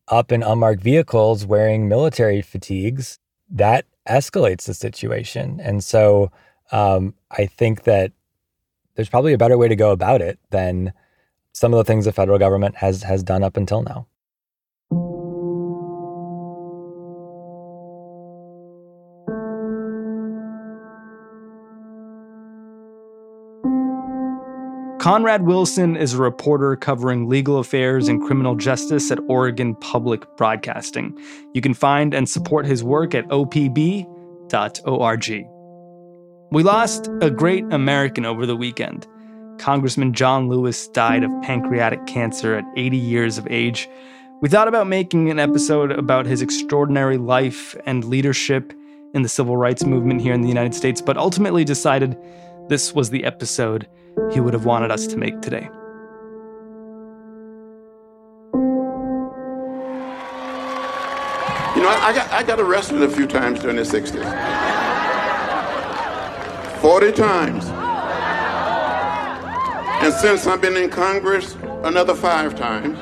up 0.08 0.32
in 0.32 0.44
unmarked 0.44 0.82
vehicles 0.82 1.46
wearing 1.46 1.90
military 1.90 2.42
fatigues, 2.42 3.20
that 3.50 3.86
escalates 4.08 4.66
the 4.66 4.74
situation. 4.74 5.60
And 5.60 5.84
so 5.84 6.32
um, 6.72 7.14
I 7.32 7.46
think 7.46 7.84
that 7.84 8.12
there's 8.96 9.10
probably 9.10 9.34
a 9.34 9.38
better 9.38 9.58
way 9.58 9.68
to 9.68 9.76
go 9.76 9.92
about 9.92 10.22
it 10.22 10.40
than 10.50 10.94
some 11.54 11.74
of 11.74 11.78
the 11.78 11.84
things 11.84 12.06
the 12.06 12.12
federal 12.12 12.38
government 12.38 12.76
has 12.78 13.04
has 13.04 13.24
done 13.24 13.44
up 13.44 13.58
until 13.58 13.82
now. 13.82 14.08
Conrad 25.08 25.44
Wilson 25.44 25.96
is 25.96 26.14
a 26.16 26.22
reporter 26.22 26.76
covering 26.76 27.30
legal 27.30 27.60
affairs 27.60 28.10
and 28.10 28.22
criminal 28.22 28.56
justice 28.56 29.10
at 29.10 29.22
Oregon 29.30 29.74
Public 29.74 30.26
Broadcasting. 30.36 31.18
You 31.54 31.62
can 31.62 31.74
find 31.74 32.14
and 32.14 32.28
support 32.28 32.66
his 32.66 32.84
work 32.84 33.16
at 33.16 33.24
opb.org. 33.30 34.06
We 36.52 36.62
lost 36.62 37.10
a 37.22 37.32
great 37.32 37.64
American 37.72 38.26
over 38.26 38.46
the 38.46 38.58
weekend. 38.58 39.08
Congressman 39.60 40.12
John 40.12 40.50
Lewis 40.50 40.90
died 40.90 41.24
of 41.24 41.32
pancreatic 41.42 42.06
cancer 42.06 42.56
at 42.56 42.66
80 42.76 42.98
years 42.98 43.38
of 43.38 43.48
age. 43.50 43.88
We 44.42 44.50
thought 44.50 44.68
about 44.68 44.88
making 44.88 45.30
an 45.30 45.40
episode 45.40 45.94
about 45.94 46.26
his 46.26 46.42
extraordinary 46.42 47.16
life 47.16 47.78
and 47.86 48.04
leadership 48.04 48.74
in 49.14 49.22
the 49.22 49.30
civil 49.30 49.56
rights 49.56 49.86
movement 49.86 50.20
here 50.20 50.34
in 50.34 50.42
the 50.42 50.50
United 50.50 50.76
States, 50.76 51.02
but 51.02 51.16
ultimately 51.16 51.64
decided 51.64 52.18
this 52.70 52.94
was 52.94 53.10
the 53.10 53.24
episode 53.24 53.88
he 54.32 54.40
would 54.40 54.54
have 54.54 54.66
wanted 54.66 54.92
us 54.92 55.08
to 55.08 55.18
make 55.18 55.42
today. 55.42 55.70
You 61.76 61.84
know, 61.84 61.90
I 61.90 62.12
got, 62.14 62.32
I 62.32 62.44
got 62.44 62.60
arrested 62.60 63.02
a 63.04 63.10
few 63.10 63.28
times 63.28 63.60
during 63.60 63.76
the 63.76 63.84
60s. 63.84 64.24
40 66.82 67.12
times. 67.12 67.66
And 70.04 70.14
since 70.14 70.48
I've 70.48 70.62
been 70.62 70.78
in 70.78 70.90
Congress, 70.90 71.56
another 71.84 72.16
five 72.16 72.56
times. 72.56 72.98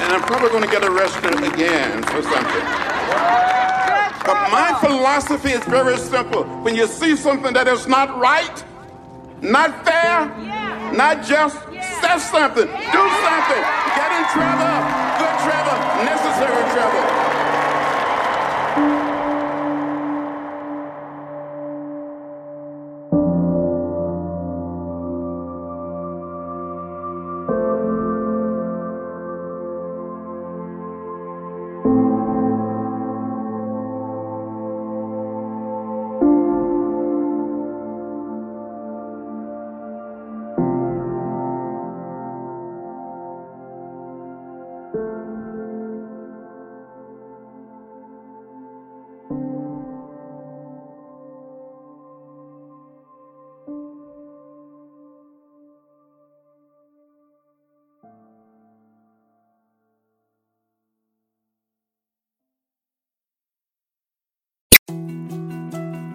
And 0.00 0.12
I'm 0.12 0.22
probably 0.22 0.48
going 0.48 0.64
to 0.64 0.70
get 0.70 0.84
arrested 0.84 1.34
again 1.52 2.02
for 2.04 2.22
something. 2.22 2.91
But 4.24 4.50
my 4.50 4.78
philosophy 4.80 5.50
is 5.50 5.64
very 5.64 5.96
simple. 5.98 6.44
When 6.62 6.74
you 6.74 6.86
see 6.86 7.16
something 7.16 7.52
that 7.54 7.68
is 7.68 7.86
not 7.88 8.18
right, 8.18 8.64
not 9.40 9.84
fair, 9.84 10.26
not 10.94 11.24
just, 11.24 11.58
say 12.00 12.18
something, 12.18 12.66
do 12.66 13.02
something, 13.26 13.62
get 13.96 14.10
in 14.18 14.24
trouble, 14.32 14.62
trouble, 14.62 15.11